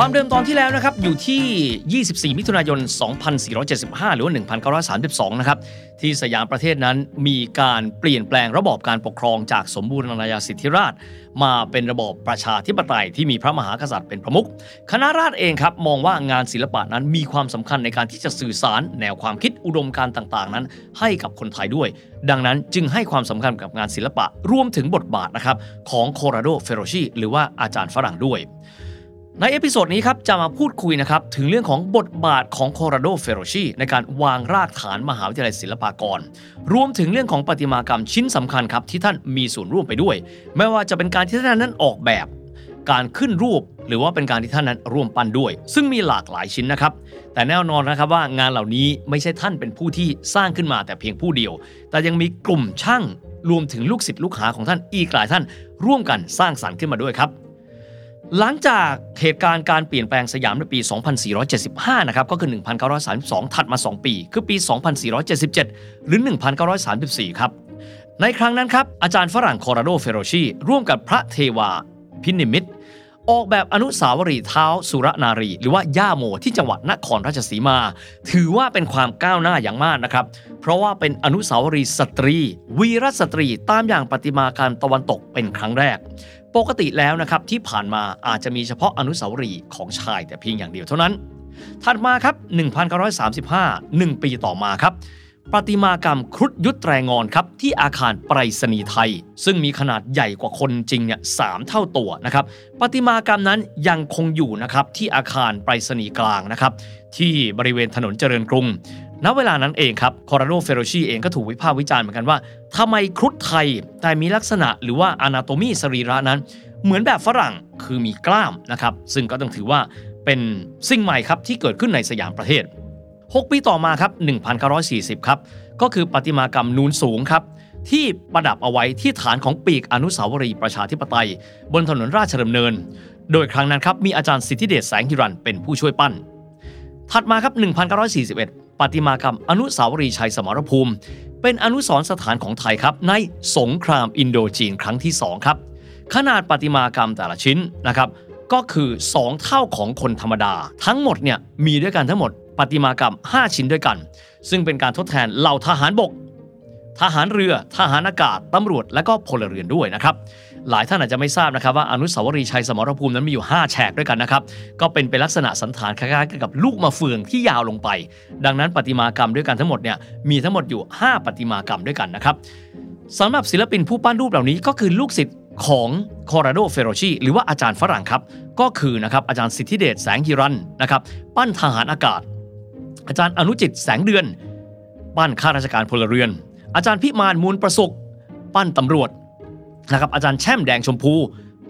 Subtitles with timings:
[0.00, 2.78] ความเดิมตอนที่แล้วนะครับอยู่ที่ 24 มิถุนายน
[3.46, 4.32] 2475 หรือว่า
[4.96, 5.58] 1932 นะครับ
[6.00, 10.92] ที่สยามประเทศนั้นมีการเปลี่ยนแปลงระบอบการปกครองจากสมบูรณาญาสิทธิราช
[11.42, 14.46] มาเป็นระบอบประชาธิปไตยที่มีพระมหากษัตริย์เป็นประมุข
[14.90, 20.64] คณะราษฎรเองครับมองว่างานศิลปะนั้นมีความสำคัญในการที่จะสื่อสาร แนวความคิดอุดมการณ์ต่างๆ นั้น
[20.98, 21.88] ให้กับคนไทยด้วย
[22.30, 25.56] ดังนั้นจึงให้ความสำคัญกับงานศิลปะรวมถึงบทบาทนะครับ
[25.90, 28.40] ของคอร์ราโดเฟโรชีหรือว่าอาจารย์ฝรั่งด้วย
[29.40, 36.20] ใน episode นี้ครับจะมาพูดคุยนะครับถึงเรื่องของบทบาทของคอร์ราโดเฟโรชีในการวางรากฐานมหาวิทยาลัยศิลปากร
[36.72, 40.16] รวมถึงเรื่องของประติมากรรมชิ้นสำคัญครับที่ท่านมีส่วนร่วมไปด้วย
[40.56, 42.26] ไม่ว่าจะเป็นการที่ท่านนั้นออกแบบ
[42.90, 46.92] การขึ้นรูป หรือว่าเป็นการที่ท่านนั้นร่วมปั้นด้วย ซึ่งมีหลากหลายชิ้นนะครับ
[47.34, 51.52] แต่แน่นอนนะครับว่างานเหล่านี้ไม่ใช่ท่านเป็นผู้ที่สร้างขึ้นมาแต่เพียงผู้เดียว
[51.90, 53.02] แต่ยังมีกลุ่มช่าง
[53.50, 55.44] รวมถึงลูกศิษย์ลูกหาของท่านอีกหลายท่าน
[55.86, 57.47] ร่วมกันสร้างสรรค์ขึ้นมาด้วยครับ
[58.36, 58.90] หลังจาก
[59.20, 60.78] เหตุการณ์การเปลี่ยนแปลงสยามในปี
[61.44, 62.50] 2475 นะครับ ก็คือ
[63.02, 64.56] 1932 ถัดมา 2 ปี คือปี
[65.32, 66.20] 2477 หรือ
[66.80, 67.50] 1934 ครับ
[68.20, 71.70] ในครั้งนั้นครับ อาจารย์ฝรั่งคอร์ราโดเฟโรชีร่วมกับพระเทวา
[72.22, 72.66] ภินิมมิต
[73.30, 77.78] ออกแบบอนุสาวรีย์ท้าวสุรนารี หรือว่าย่าโมที่จังหวัดนครราชสีมา
[78.30, 80.24] ถือว่าเป็นความก้าวหน้าอย่างมากนะครับ
[80.60, 82.38] เพราะว่าเป็นอนุสาวรีย์สตรี
[82.78, 85.98] วีรสตรีตามอย่างประติมากรรมตะวันตกเป็นครั้งแรก
[86.56, 91.12] ปกติแล้วนะครับที่ผ่านมาอาจจะมีเฉพาะอนุสาวรีย์ของชายแต่เพียงอย่างเดียวเท่านั้น
[91.84, 92.34] ถัดมาครับ
[93.08, 94.94] 1935 1 ปีต่อมาครับ
[95.52, 99.10] ประติมากรรมครุฑยุทธแรงอนครับที่อาคารไปรษณีย์ไทย
[99.44, 102.44] ซึ่งมีขนาดใหญ่กว่าคนจริงเนี่ยสามเท่าตัวนะครับ
[102.80, 106.72] ประติมากรรมนั้นยังคงอยู่นะครับที่อาคารไปรษณีย์กลางนะครับ
[107.16, 108.66] ที่บริเวณถนนเจริญกรุง
[109.24, 112.38] ณเวลานั้นเองครับคอราโดเฟโรชีเองก็ถูกวิพากษ์วิจารณ์เหมือนกันว่า
[112.76, 113.66] ทำไมครุฑไทย
[114.02, 116.38] แต่มีลักษณะหรือว่าอนาโตมีสรีระนั้น
[116.84, 117.54] เหมือนแบบฝรั่ง
[117.84, 119.80] คือมีกล้ามนะครับซึ่งก็ต้องถือว่า
[120.24, 120.40] เป็น
[120.88, 122.64] สิ่งใหม่ครับที่เกิดขึ้นในสยามประเทศ
[123.06, 124.12] 6 ปีต่อมาครับ
[124.68, 125.38] 1940 ครับ
[125.80, 127.42] ก็คือประติมากรรมนูนสูงครับ
[127.90, 128.04] ที่
[128.34, 131.28] ประดับเอาไว้ที่ฐานของปีกอนุสาวรีย์ประชาธิปไตย
[131.72, 132.72] บนถนนราชดำเนิน
[133.32, 136.12] โดยครั้งนั้นครับมีอาจารย์สิทธิเดชแสงหิรันเป็นผู้ช่วยปั้น
[137.10, 137.54] ถัดมาครับ
[138.16, 140.92] 1941 ปฏิมากรรมอนุสาวรีย์ชัยสมรภูมิ
[141.42, 143.12] เป็นอนุสรสถานของไทยครับ ใน
[143.56, 145.56] สงครามอินโดจีนครั้งที่ 2 ครับ
[146.14, 147.58] ขนาดปฏิมากรรมแต่ละชิ้น
[147.88, 148.08] นะครับ
[148.52, 153.96] ก็คือ 2 เท่าของคนธรรมดา ทั้งหมดเนี่ยมีด้วยกันทั้งหมดปฏิมากรรม 5 ชิ้นด้วยกัน
[154.50, 156.10] ซึ่งเป็นการทดแทนเหล่าทหารบก
[157.00, 160.14] ทหารเรือ ทหารอากาศ ตำรวจ และก็พลเรือนด้วยนะครับ
[160.70, 164.42] หลายท่านอาจจะไม่ทราบนะครับว่าอนุสาวรีย์ชัยสมรภูมินั้นมีอยู่ 5 แฉกด้วยกันนะครับ
[164.80, 167.88] ก็เป็นเป็นลักษณะสันฐานคล้ายๆกับลูกมะเฟืองที่ยาวลงไป
[168.44, 169.96] ดังนั้นประติมากรรมด้วยกันทั้งหมดเนี่ย
[170.30, 172.34] มีทั้งหมดอยู่ 5ประติมากรรมด้วยกันนะครับ
[173.18, 175.36] สำหรับศิลปินผู้ปั้นรูปเหล่านี้ก็คือลูกศิษย์
[175.66, 175.88] ของ
[176.30, 178.22] คอราโดเฟโรชีหรือว่าอาจารย์ฝรั่งครับ
[178.60, 181.00] ก็คือนะครับอาจารย์สิทธิเดชแสงฮิรันนะครับ
[181.36, 182.20] ปั้นทหารอากาศ
[183.08, 184.24] อาจารย์อนุจิตแสงเดือน
[185.16, 186.30] ปั้นข้าราชการพลเรือน
[186.76, 187.92] อาจารย์พิมานมูลประสุข
[188.54, 189.10] ปั้นตำรวจ
[189.92, 191.14] นะครับอาจารย์แช่มแดงชมพู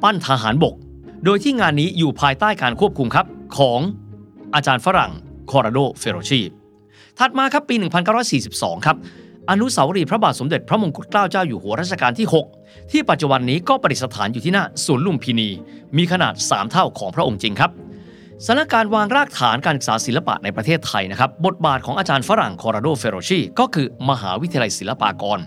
[0.03, 0.75] ปั้นทหารบก
[1.25, 3.81] โดยที่งานนี้อยู่ภายใต้การควบคุมครับของ
[4.55, 5.13] อาจารย์ฝรั่ง
[5.51, 6.41] คอราโดเฟโรชี
[7.19, 7.75] ถัดมาครับปี
[8.31, 8.97] 1942 ครับ
[9.51, 12.27] อนุสาวรีย์พระบาทสมเด็จพระมงกุฎเกล้าเจ้าอยู่หัวรัชกาลที่
[12.59, 15.49] 6 ที่ปัจจุบันนี้ก็ประดิษฐานอยู่ที่หน้าสวนลุมพินี
[15.97, 17.71] มีขนาด 3 เท่าของพระองค์จริงครับ
[18.45, 25.39] สถานการณ์วางรากฐานการศึกษาศิลปะในประเทศไทยนะครับ บทบาทของอาจารย์ฝรั่งคอราโดเฟโรชีก็คือมหาวิทยาลัยศิลปากร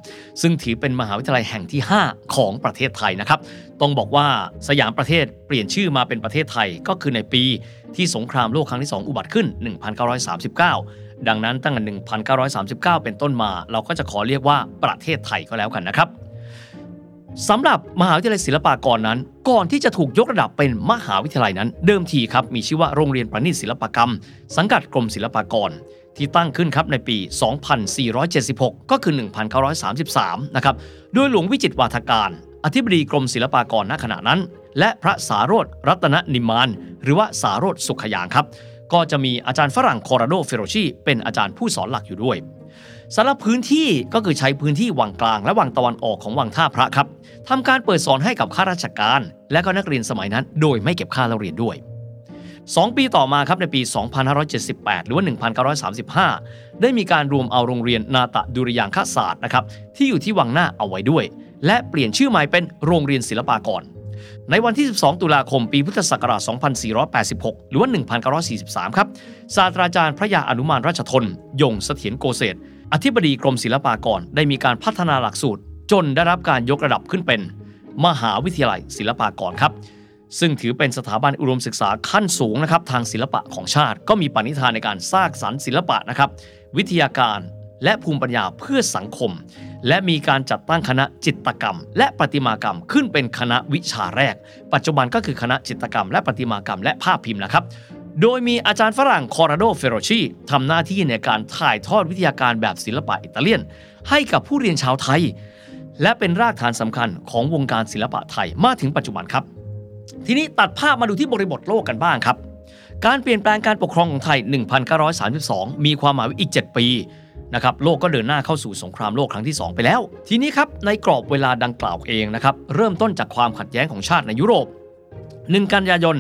[0.42, 3.40] ซึ่งถือเป็นมหาวิทยาลัยแห่งที่ 5 ของประเทศไทยนะครับ
[3.82, 4.28] ต้องบอกว่า
[4.68, 7.44] สยามประเทศเปลี่ยนชื่อมาเป็นประเทศไทยก็คือในปี
[7.96, 9.48] ที่สงครามโลกครั้งที่ 2 อุบัติขึ้น
[10.38, 11.82] 1939 ดังนั้นตั้งแต่
[12.68, 16.10] 1939 เป็นต้นมา เราก็จะขอเรียกว่าประเทศไทยก็แล้วกันนะครับ
[17.50, 19.20] สำหรับมหาวิทยาลัยศิลปากรนั้น
[19.50, 24.12] ก่อนที่จะถูกยกระดับเป็นมหาวิทยาลัยนั้น เดิมทีครับมีชื่อว่าโรงเรียนประณีตศิลปกรรม
[24.58, 25.72] สังกัดกรมศิลปากร
[26.18, 27.18] ที่ตั้งขึ้นครับในปี
[28.04, 29.14] 2476 ก็คือ
[29.90, 30.76] 1933 นะครับ
[31.14, 32.30] โดยหลวงวิจิตวาทการ
[32.66, 34.40] อธิบดีกรมศิลปากรณขณะนั้น
[34.80, 36.70] และพระสาโรธรัตนนิมาน
[37.04, 38.46] หรือว่าสาโรธสุขยางครับ
[38.94, 42.38] ก็จะมีอาจารย์ฝรั่งโคราโดเฟโรชีเป็นอาจารย์ผู้สอนหลักอยู่ด้วย
[43.16, 47.08] สำหรับพื้นที่ก็คือใช้พื้นที่วังกลางและวังตะวันออกของวังท่าพระครับ
[47.50, 49.22] ทำการเปิดสอนให้กับข้าราชการ
[49.52, 51.76] และก็นักเรียนสมัยนั้น โดยไม่เก็บค่าเล่าเรียนด้วย
[52.38, 53.82] 2 ปีต่อมาครับในปี
[54.44, 55.24] 2578 หรือว่า
[56.22, 59.64] 1935 ได้มีการรวมเอาโรงเรียนนาตะดุริยางคศาสตร์นะครับ
[59.96, 61.24] ที่อยู่ที่วังหน้าเอาไว้ด้วย
[61.66, 63.82] และเปลี่ยนชื่อใหม่เป็นโรงเรียนศิลปากร
[64.50, 66.42] ในวันที่ 12 ตุลาคม ปีพุทธศักราช
[67.06, 67.90] 2486 หรือว่า
[68.44, 69.08] 1943 ครับ
[69.56, 71.24] ศาสตราจารย์พระยาอนุมานราชทน
[71.62, 72.58] ยงเสถียรโกเศษ
[72.94, 75.62] อธิบดีกรมศิลปากรได้มีการพัฒนาหลักสูตร
[75.92, 77.42] จนได้รับการยกระดับขึ้นเป็น
[78.06, 79.72] มหาวิทยาลัยศิลปากรครับ
[80.40, 86.30] ซึ่งถือเป็นสถาบันอุดมศึกษาขั้นสูงนะครับทางศิลปะของชาติ ก็มีปณิธานในการสร้างสรรค์ศิลปะนะครับ
[86.78, 87.40] วิทยาการ
[87.84, 89.32] และภูมิปัญญาเพื่อสังคม
[89.88, 94.36] และมีการจัดตั้งคณะจิตกรรม และประติมากรรมขึ้นเป็นคณะวิชาแรก
[94.74, 97.64] ปัจจุบันก็คือคณะจิตกรรม และประติมากรรมและภาพพิมพ์นะครับ
[98.22, 100.20] โดยมีอาจารย์ฝรั่งคอราโดเฟโรชี
[100.52, 103.62] ทำหน้าที่ในการถ่ายทอดวิทยาการแบบศิลปะอิตาเลียน
[104.10, 105.22] ให้กับผู้เรียนชาวไทย
[106.02, 109.44] และเป็นรากฐานสำคัญของวงการศิลปะไทยมาถึงปัจจุบันครับ
[110.26, 112.38] ทีนี้ตัดภาพมาดูที่บริบทโลกกันบ้างครับ
[113.06, 114.40] การเปลี่ยนแปลงการปกครองของไทย
[115.12, 116.86] 1932 มีความหมายอีก 7 ปี
[117.54, 124.68] นะครับโลกก็เดินหน้าเข้าสู่สงครามโลกครั้งที่ 2 ไปแล้ว ทีนี้ครับในกรอบเวลาดังกล่าวเองนะครับเริ่มต้นจากความขัดแย้งของชาติในยุโรป
[125.50, 126.18] 1 กันยายน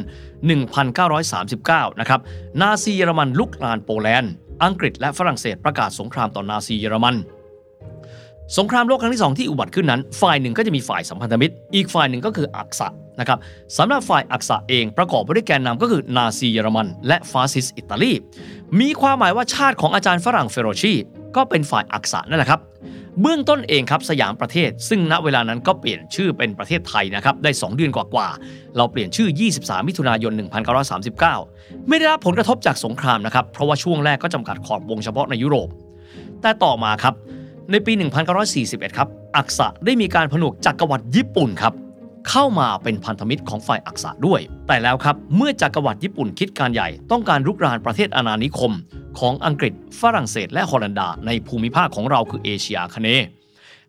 [1.17, 2.19] 1939 นะครับ
[2.61, 4.31] นาซีเยอรมันลุกลานโปแลนด์
[4.63, 7.15] อังกฤษและฝรั่งเศสประกาศสงครามต่อนาซีเยอรมัน
[8.57, 12.87] สงครามโลกครั้งที่2ที่อุบัติขึ้นนั้น ฝ่ายหนึ่งก็จะมีฝ่ายสัมพันธมิตร อีกฝ่ายหนึ่งก็คืออักษะ
[13.19, 13.39] นะครับ
[13.77, 18.13] สำหรับฝ่ายอักษะเองประกอบไปด้วยแกนนำก็คือนาซีเยอรมัน และฟาสซิสอิตาลี
[18.79, 20.93] มีความหมายว่าชาติของอาจารย์ฝรั่งเฟโรชี
[21.35, 22.59] ก็เป็นฝ่ายอักษะนั่นแหละครับ
[23.19, 30.33] เบื้องต้นเองครับสยามประเทศ ซึ่งณเวลานั้นก็เปลี่ยนชื่อเป็นประเทศไทยนะครับได้ 2 เดือนกว่าๆเราเปลี่ยนชื่อ 23 มิถุนายน
[31.09, 35.69] 1939 ไม่ได้รับผลกระทบจากสงครามนะครับเพราะว่าช่วงแรกก็จำกัดขอบวงเฉพาะในยุโรป
[36.41, 37.13] แต่ต่อมาครับ
[37.71, 37.93] ในปี
[38.45, 41.73] 1941 ครับอักษะได้มีการผนวกจักรวรรดิญี่ปุ่นครับ
[42.29, 48.71] เข้ามาเป็นพันธมิตรของฝ่ายอักษะด้วย แต่แล้วครับเมื่อจักรวรรดิญี่ปุ่นคิดการใหญ่ต้องการรุกรานประเทศอาณานิคม
[49.19, 53.09] ของอังกฤษ ฝรั่งเศส และฮอลันดา ในภูมิภาคของเราคือเอเชียอาคเน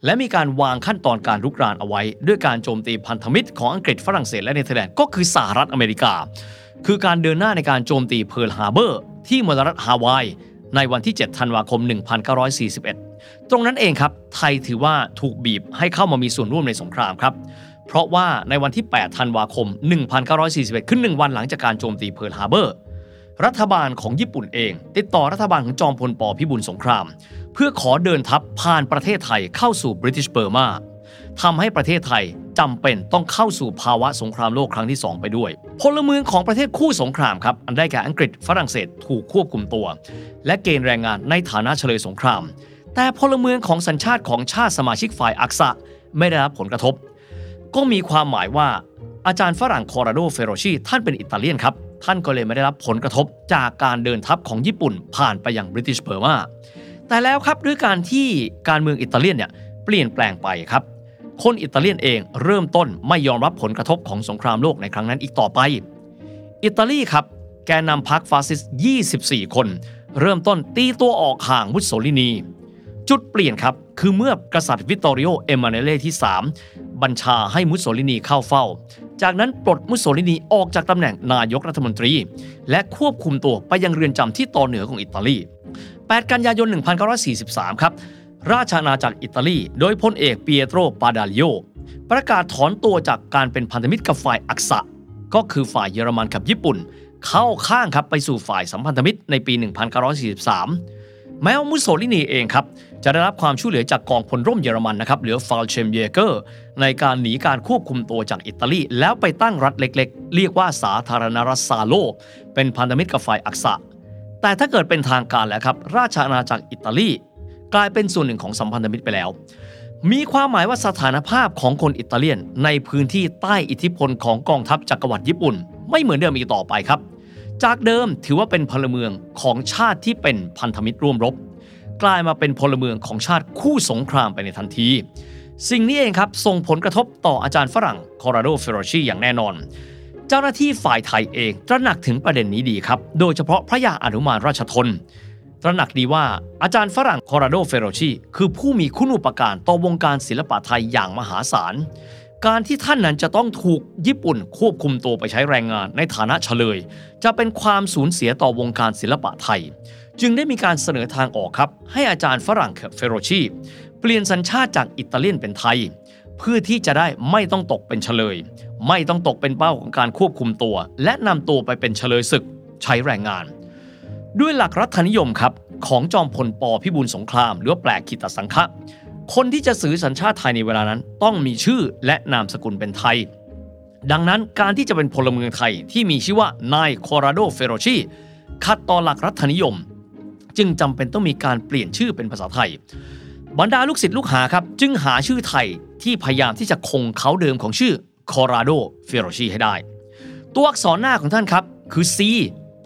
[0.04, 6.12] และมีการวางขั้นตอนการรุกรานเอาไว้ ด้วยการโจมตีพันธมิตรของอังกฤษฝรั่งเศสและเนเธอร์แลนด์ก็คือสหรัฐอเมริกา
[6.86, 10.24] คือการเดินหน้าในการโจมตีเพิร์ลฮาร์เบอร์ ที่มลรัฐฮาวาย
[10.76, 11.80] ในวันที่ 7 ธันวาคม
[12.66, 17.34] 1941 ตรงนั้นเองครับ ไทยถือว่าถูกบีบให้เข้ามามีส่วนร่วมในสงครามครับ
[17.86, 19.66] เพราะว่าในวันที่ 8 ธันวาคม
[20.28, 22.72] 1941 คือหนึ่งวันหลังจากการโจมตีเพิร์ลฮาร์เบอร์
[23.44, 26.22] รัฐบาลของญี่ปุ่นเอง ติดต่อรัฐบาลของจอมพล ป.
[26.38, 27.06] พิบูลสงคราม
[27.54, 30.66] เพื่อขอเดินทัพผ่านประเทศไทยเข้าสู่บริ t ิชเบอร์มา
[31.42, 32.24] ทำให้ประเทศไทย
[32.58, 35.50] จำเป็นต้องเข้าสู่ภาวะสงครามโลกครั้งที่ 2 ไปด้วย
[35.80, 39.86] พลเมืองของประเทศคู่สงครามครับ อันได้แก่อังกฤษฝรั่งเศสถูกควบคุมตัว
[40.46, 42.42] และเกณฑ์แรงงานในฐานะเชลยสงคราม
[42.94, 45.68] แต่พลเมืองของสัญชาติของชาติสมาชิกฝ่ายอักษะ
[46.18, 46.94] ไม่ได้รับผลกระทบ
[47.74, 48.68] ก็มีความหมายว่า
[49.26, 51.74] อาจารย์ฝรั่งคอร์ราโดเฟโรชีท่านเป็นอิตาเลียนครับ
[52.04, 56.34] ท่านก็เลยไม่ได้รับผลกระทบจากการเดินทัพของญี่ปุ่นผ่านไปยังบริ t ิชเ b อร์มา
[57.08, 58.26] แต่แล้วครับด้วยการที่
[58.68, 59.50] การเมืองอิตาเลียนเนี่ย
[59.84, 60.82] เปลี่ยนแปลงไปครับ
[61.42, 65.60] คนอิตาเลียนเองเริ่มต้นไม่ยอมรับผลกระทบของสงครามโลกในครั้งนั้นอีกต่อไป
[66.64, 67.24] อิตาลีครับ
[67.66, 68.70] แกนนำพรรคฟาสซิสต์
[69.12, 69.66] 24 คน
[70.20, 72.30] เริ่มต้นตีตัวออกห่างมุสโสลินี
[73.08, 76.14] จุดเปลี่ยนครับ คือเมื่อกษัตริย์วิตตอริโอ เอมาเนเลที่
[76.58, 78.64] 3 บัญชาให้มุสโสลินีเข้าเฝ้า
[79.22, 82.12] จากนั้นปลดมุสโสลินีออกจากตำแหน่งนายกรัฐมนตรี
[82.70, 85.36] และควบคุมตัวไปยังเรือนจำที่ตอนเหนือของอิตาลี
[85.84, 86.68] 8 กันยายน
[87.24, 87.92] 1943 ครับ
[88.52, 91.44] ราชอาณาจักรอิตาลี โดยพลเอกเปียโตร บาโดลิโอ
[92.10, 94.78] ประกาศถอนตัวจากการเป็นพันธมิตรกับฝ่ายอักษะ
[95.34, 96.76] ก็คือฝ่ายเยอรมันกับญี่ปุ่น
[97.26, 99.54] เข้าข้างครับไปสู่ฝ่ายสัมพันธมิตรในปี
[100.38, 101.01] 1943
[101.42, 102.64] แม้ว่ามุสโสลินีเองครับ
[103.04, 106.40] จะได้รับความช่วยเหลือจากกองพลร่มเยอรมันนะครับหรือ Fallschirmjäger
[106.80, 111.94] ในการหนีการควบคุมตัวจากอิตาลี แล้วไปตั้งรัฐเล็กๆ เรียกว่าสาธารณรัฐซาโล
[112.54, 113.74] เป็นพันธมิตรกับฝ่ายอักษะ
[114.42, 117.08] แต่ถ้าเกิดเป็นทางการแล้วครับราชอาณาจักรอิตาลี
[117.74, 119.28] กลายเป็นส่วนหนึ่งของสัมพันธมิตรไปแล้ว
[120.12, 125.54] มีความหมายว่าสถานภาพของคนอิตาเลียน ในพื้นที่ใต้อิทธิพลของกองทัพจักรวรรดิญี่ปุ่น
[125.90, 127.00] ไม่เหมือนเดิมอีกต่อไปครับ
[127.64, 131.34] จากเดิมถือว่าเป็นพลเมืองของชาติที่เป็นพันธมิตรร่วมรบ
[132.02, 134.88] กลายมาเป็นพลเมืองของชาติคู่สงครามไปในทันที
[135.70, 139.54] สิ่งนี้เองครับส่งผลกระทบต่ออาจารย์ฝรั่งคอราโดเฟโรชีอย่างแน่นอน
[140.28, 144.88] เจ้าหน้าที่ฝ่ายไทยเองตระหนักถึงประเด็นนี้ดีครับ โดยเฉพาะพระยาอนุมานราชทน
[145.62, 146.24] ตระหนักดีว่า
[146.62, 151.74] อาจารย์ฝรั่งคอราโดเฟโรชีคือผู้มีคุณูปการต่อวงการศิลปะไทยอย่างมหาศาล
[152.48, 156.78] การที่ท่านนั้นจะต้องถูกญี่ปุ่นควบคุมตัวไปใช้แรงงานในฐานะเฉลย
[157.24, 159.62] จะเป็นความสูญเสียต่อวงการศิลปะไทย
[160.20, 163.40] จึงได้มีการเสนอทางออกครับ ให้อาจารย์ฝรั่งเฟโรชี
[164.00, 165.78] เปลี่ยนสัญชาติจากอิตาเลียนเป็นไทย
[166.38, 168.36] เพื่อที่จะได้ไม่ต้องตกเป็นเฉลย
[168.88, 172.44] ไม่ต้องตกเป็นเป้าของการควบคุมตัว และนำตัวไปเป็นเฉลยศึก
[172.82, 173.44] ใช้แรงงาน
[174.40, 175.52] ด้วยหลักรัฐนิยมครับ
[175.86, 178.64] ของจอมพลปพิบูลสงคราม หรือแปลกขิตสังฆะ
[179.34, 183.16] คนที่จะสื่อสัญชาติไทยในเวลานั้น ต้องมีชื่อและนามสกุลเป็นไทย
[184.12, 187.96] ดังนั้นการที่จะเป็นพลเมืองไทยที่มีชื่อว่านายคอราโดเฟโรชี
[188.64, 189.74] ขัดต่อหลักรัฐนิยม
[190.58, 192.70] จึงจำเป็นต้องมีการเปลี่ยนชื่อเป็นภาษาไทย
[193.58, 195.66] บรรดาลูกศิษย์ลูกหาครับจึงหาชื่อไทย
[196.02, 197.92] ที่พยายามที่จะคงเขาเดิมของชื่อ
[198.32, 198.70] คอราโด
[199.06, 199.74] เฟโรชีให้ได้
[200.54, 202.18] ตัวอักษรหน้าของท่านครับคือ C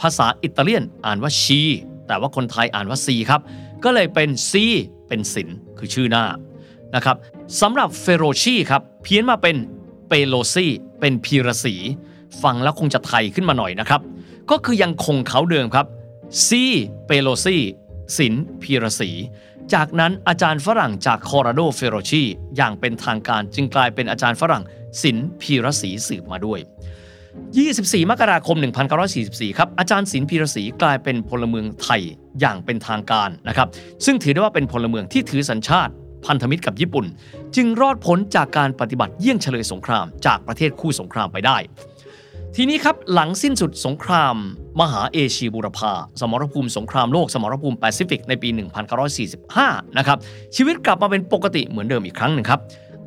[0.01, 1.61] ภาษาอิตาเลียนอ่านว่าชี
[2.07, 3.41] แต่ว่าคนไทยอ่านว่า C ครับ
[3.85, 4.53] ก็เลยเป็น C
[5.09, 6.25] เป็นศิล คือชื่อหน้า
[6.95, 7.17] นะครับ
[7.61, 9.57] สำหรับเฟโรชีครับเพี้ยนมาเป็น
[10.09, 10.67] เปโลซี
[11.01, 11.75] เป็นพีรสี
[12.43, 14.01] ฟังแล้วคงจะไทยขึ้นมาหน่อยนะครับ
[14.51, 15.87] ก็คือยังคงเขาเดิมครับ
[16.47, 16.65] ซี
[17.07, 17.57] เปโลซี
[18.17, 19.11] ศิลพีรสี
[19.75, 22.23] จากนั้นอาจารย์ฝรั่งจากคอราโดเฟโรชี
[22.57, 24.65] อย่างเป็นทางการจึงกลายเป็นอาจารย์ฝรั่ง
[25.03, 26.61] ศิลพีรสีสืบมาด้วย
[27.45, 28.57] 24 มกราคม
[29.07, 32.03] 1944 ครับ อาจารย์ศิลพีรศรีกลายเป็นพลเมืองไทย
[32.41, 33.69] อย่างเป็นทางการนะครับ
[34.05, 35.93] ซึ่งถือได้ว่าเป็นพลเมืองที่ถือสัญชาติ
[36.27, 37.07] พันธมิตรกับญี่ปุ่น
[37.57, 41.57] จึงรอดพ้นจากการปฏิบัติเยี่ยงเฉลยสงคราม จากประเทศคู่สงครามไปได้
[42.57, 44.35] ทีนี้ครับหลังสิ้นสุดสงคราม
[44.81, 48.49] มหาเอเชียบูรพาสมรภูมิสงครามโลกสมรภูมิแปซิฟิกในปี
[49.23, 50.19] 1945 นะครับ
[50.57, 52.61] ชีวิตกลับมาเป็นปกติเหมือนเดิมอีกครั้งหนึ่งครับ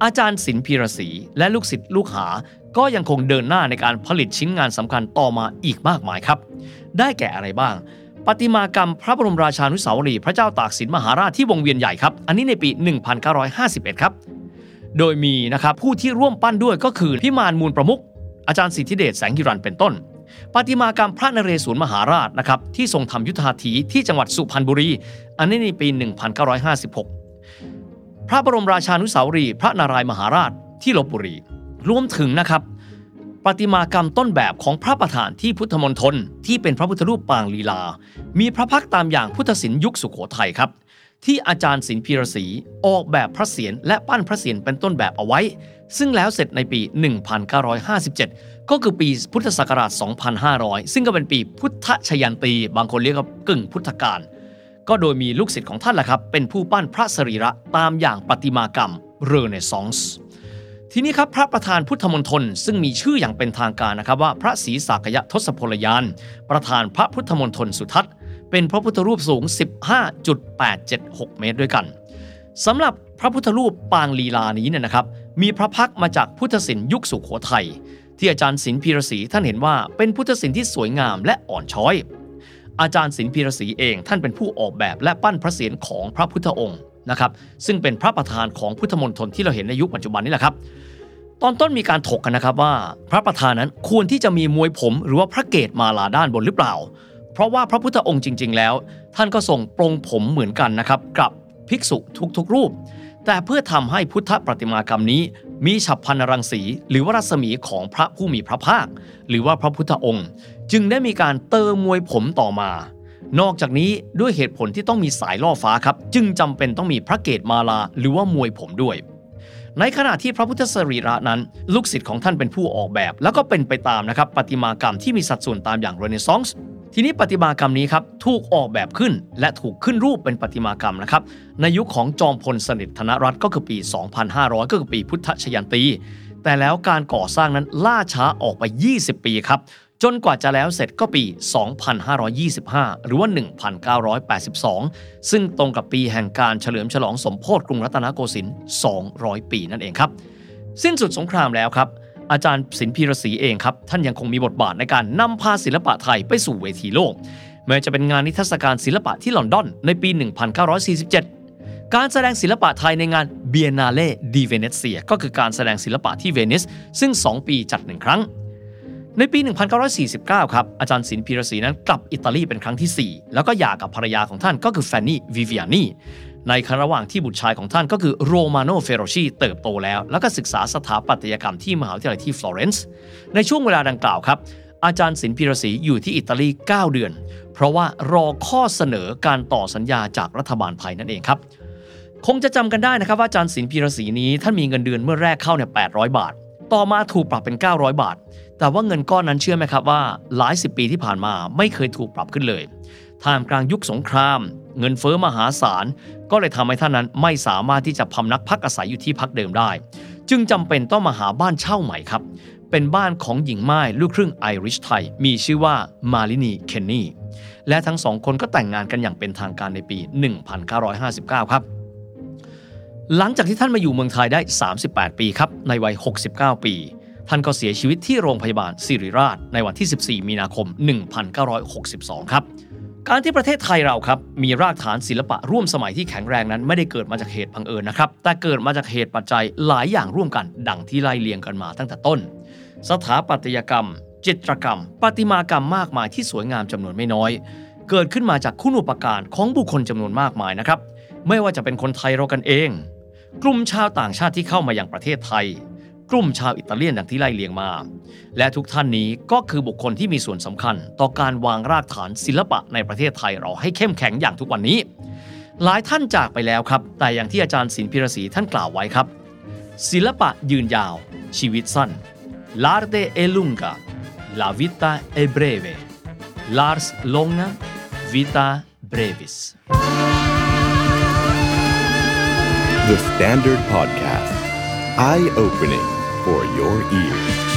[0.03, 2.27] อาจารย์ศิลพีรศรีและลูกศิษย์ลูกหา
[2.77, 6.37] ก็ยังคงเดินหน้าในการผลิตชิ้นงานสำคัญต่อมาอีกมากมายครับ
[6.99, 7.75] ได้แก่อะไรบ้าง
[8.27, 12.69] ปฏิมากรรมพระบรมราชานุสาวรีย์พระเจ้าตากสินมหาราชที่วงเวียนใหญ่ครับ อันนี้ในปี
[13.35, 14.13] 1951 ครับ
[14.97, 18.01] โดยมีนะครับผู้ที่ร่วมปั้นด้วยก็คือพิมานมูลประมุข
[18.47, 19.93] อาจารย์สิทธิเดชแสงกิรันเป็นต้น
[20.53, 24.89] ปฏิมากรรมพระนเรศวรมหาราชนะครับที่ทรงทำยุทธาถีที่จังหวัดสุพรรณบุรี
[25.39, 25.87] อันนี้ในปี
[26.53, 27.18] 1956
[28.31, 31.35] พระบรมราชานุสาวรีย์พระนารายมหาราชที่ลบบุรี
[31.89, 32.61] รวมถึงนะครับ
[33.45, 37.81] ประติมากรรมต้นแบบของพระประธานที่พุทธมณฑลที่เป็นพระพุทธรูปปางลีลา
[38.39, 40.69] มีพระพักตร์ตามอย่างพุทธศิลป์ยุคสุโขทัยครับ
[41.25, 42.45] ที่อาจารย์ศิลป์พีรศรี
[42.85, 45.39] ออกแบบพระเศียรและปั้นพระเศียรเป็นต้นแบบเอาไว้
[45.97, 46.79] ซึ่งแล้วเสร็จในปี
[47.55, 49.91] 1957 ก็คือปีพุทธศักราช
[50.41, 54.19] 2500 ซึ่งก็เป็นปีพุทธชยันตี บางคนเรียกว่ากึ่งพุทธกาล
[54.87, 58.93] ก็โดยมีลูกศิษย์ของท่านแหละครับ เป็นผู้ปั้นพระสรีระตามอย่างประติมากรรม
[59.25, 60.07] เรเนซองส์
[60.91, 66.03] ทีนี้ครับพระประธานพุทธมณฑลซึ่งมีชื่ออย่างเป็นทางการนะครับว่าพระศรีสากยะทศพลยาน
[66.49, 68.13] ประธานพระพุทธมณฑลสุทัศน์
[68.51, 69.43] เป็นพระพุทธรูปสูง
[70.41, 71.85] 15.876 เมตรด้วยกัน
[72.65, 75.05] สำหรับพระพุทธรูปปางลีลานี้เนี่ยนะครับ
[75.41, 77.65] มีพระพักมาจากพุทธศิลป์ยุคสุโขทัย
[78.17, 81.95] ที่อาจารย์ศิลป์พีรศรีท่านเห็นว่าเป็นพุทธศิลป์ที่สวยงามและอ่อนช้อย
[82.81, 87.31] อาจารย์ศิลป์พีรศรีเอง ท่านเป็นผู้ออกแบบและปั้นพระเศียรของพระพุทธองค์นะครับ
[87.65, 90.53] ซึ่งเป็นพระประธานของพุทธมณฑลที่เราเห็นในยุคปัจจุบันนี่แหละครับ
[91.41, 92.73] ตอนต้นมีการถกกันนะครับว่า
[93.11, 96.73] พระประธานนั้นควรที่จะมีมวยผมหรือว่าพระเกศมาลาด้านบนหรือเปล่า
[97.33, 98.73] เพราะว่าพระพุทธองค์จริง ๆ แล้ว
[99.15, 101.31] ท่านก็ทรงปรงผมเหมือนกันนะครับกับ
[101.69, 101.97] ภิกษุ
[102.37, 102.71] ทุกๆรูป
[103.25, 105.21] แต่เพื่อทำให้พุทธประติมากรรมนี้
[105.65, 108.85] มีฉับพันรังสีหรือว่ารัศมีของพระผู้มีพระภาค
[109.29, 110.25] หรือว่าพระพุทธองค์
[110.71, 112.71] จึงได้มีการเติมมวยผมต่อมา
[113.39, 118.95] นอกจากนี้ด้วยเหตุผลที่ต้องมีสายล่อฟ้าครับ จึงจำเป็นต้องมีพระเกศมาลาหรือว่ามวยผมด้วย
[119.79, 121.39] ในขณะที่พระพุทธสรีระนั้น
[121.73, 126.53] ลูกศิษย์ของท่านเป็นผู้ออกแบบ แล้วก็เป็นไปตามนะครับประติมากรรมที่มีสัดส่วนตามอย่างเรเนซองส์
[126.93, 131.21] ทีนี้ประติมากรรมนี้ครับถูกออกแบบขึ้นและถูกขึ้นรูปเป็นประติมากรรมนะครับ
[131.61, 133.77] ในยุคของจอมพลสฤษดิ์ธนรัตน์ก็คือปี
[134.23, 135.83] 2500 ก็คือปีพุทธชยันตี
[136.43, 138.63] แต่แล้วการก่อสร้างนั้นล่าช้าออกไป
[138.95, 139.59] 20 ปีครับ
[140.03, 141.23] จนกว่าจะแล้วเสร็จก็ปี
[142.15, 143.29] 2525 หรือว่า
[144.69, 148.53] 1982 ซึ่งตรงกับปีแห่งการเฉลิมฉลองสมโพธิกรุงรัตนโกสินทร์
[149.01, 150.09] 200 ปีนั่นเองครับ
[150.83, 151.87] สิ้นสุดสงครามแล้วครับ
[152.31, 157.13] อาจารย์ศิลป์พีรศรีเองครับ ท่านยังคงมีบทบาทในการนำพาศิลปะไทยไปสู่เวทีโลก
[157.65, 160.09] ไม่ว่าจะเป็นงานนิทรรศการศิลปะที่ลอนดอนในปี
[161.01, 166.63] 1947 การแสดงศิลปะไทยในงาน Biennale di Venezia ก็คือการแสดงศิลปะที่เวนิส
[166.99, 168.21] ซึ่ง 2 ปีจัดหนึ่งครั้ง
[169.21, 169.39] ในปี
[169.95, 175.83] 1949 ครับ อาจารย์ศิลป์พีรศรีนั้นกลับอิตาลีเป็นครั้งที่ 4 แล้วก็หย่ากับภรรยาของท่านก็คือแฟนนี่วิเวิอานี
[176.49, 182.83] ในขณะระหว่างที่บุตรชายของท่านก็คือโรมาโนเฟโรชีเติบโตแล้ว แล้วก็ศึกษาสถาปัตยกรรมที่มหาวิทยาลัยที่ฟลอเรนซ์
[183.35, 184.37] ในช่วงเวลาดังกล่าวครับ
[184.85, 187.11] อาจารย์ศิลป์พีระศรีอยู่ที่อิตาลี 9 เดือน
[187.53, 191.39] เพราะว่ารอข้อเสนอการต่อสัญญาจากรัฐบาลไทยนั่นเองครับ
[192.27, 196.33] คงจะจำกันได้นะครับว่าอาจารย์ศิลป์พีระศรีนี้ท่านมีเงินเดือนเมื่อแรกเข้าเนี่ย800 บาท
[196.73, 198.15] ต่อมาถูกปรับเป็น 900 บาท
[198.59, 200.01] แต่ว่าเงินก้อนนั้นเชื่อไหมครับว่า
[200.37, 202.63] หลายสิบปีที่ผ่านมาไม่เคยถูกปรับขึ้นเลย
[203.23, 204.39] ท่ามกลางยุคสงคราม
[204.79, 205.85] เงินเฟอ้อมหาศาล
[206.31, 209.69] ก็เลยทำให้ท่านนั้นไม่สามารถที่จะพำนักพักอาศัยอยู่ที่พักเดิมได้
[210.29, 212.21] จึงจำเป็นต้องมาหาบ้านเช่าใหม่ครับ
[212.71, 215.75] เป็นบ้านของหญิงม่ายลูกครึ่งไอริชไทย มีชื่อว่า
[216.13, 217.07] มาลินีเคนนี่
[217.69, 219.97] และทั้งสองคนก็แต่งงานกันอย่างเป็นทางการในปี
[220.75, 221.63] 1959 ครับ
[223.17, 224.39] หลังจากที่ท่านมาอยู่เมืองไทยได้
[224.79, 225.95] 38 ปีครับ ในวัย
[226.29, 226.75] 69 ปี
[227.29, 230.67] ท่านก็เสียชีวิตที่โรงพยาบาลสิริราชในวันที่ 14 มีนาคม
[231.49, 232.43] 1962 ครับ
[233.09, 242.19] การที่ประเทศไทยเราครับ มีรากฐานศิลปะร่วมสมัยที่แข็งแรงนั้น ไม่ได้เกิดมาจากเหตุบังเอิญนะครับ แต่เกิดมาจากเหตุปัจจัยหลายอย่างร่วมกัน ดังที่ไล่เลียงกันมาตั้งแต่ต้น
[242.89, 243.87] สถาปัตยกรรม
[244.25, 247.31] จิตรกรรม ประติมากรรมมากมายที่สวยงามจำนวนไม่น้อย
[247.89, 250.79] เกิดขึ้นมาจากคุณอุปการของบุคคลจำนวนมากมายนะครับ
[251.27, 252.69] ไม่ว่าจะเป็นคนไทยเรากันเอง
[253.43, 255.45] กลุ่มชาวต่างชาติที่เข้ามาอย่างประเทศไทย
[256.11, 257.69] กลุ่มชาวอิตาเลียนดังที่ไล่เลียงมา
[258.37, 264.77] และทุกท่านนี้ก็คือบุคคลที่มีส่วนสำคัญ ต่อการวางรากฐานศิลปะในประเทศไทยเราให้เข้มแข็งอย่างทุกวันนี้
[265.63, 269.07] หลายท่านจากไปแล้วครับ แต่อย่างที่อาจารย์ศิลปิรศรีท่านกล่าวไว้ครับ
[269.89, 270.95] ศิลปะยืนยาว
[271.37, 271.89] ชีวิตสั้น
[272.63, 273.71] l'arte è lunga
[274.39, 275.73] la vita è breve
[276.55, 276.85] l'ars
[277.15, 277.47] longa
[278.13, 278.47] vita
[278.91, 279.35] brevis
[282.89, 284.33] The Standard Podcast.
[284.97, 287.48] Eye opening for your ears.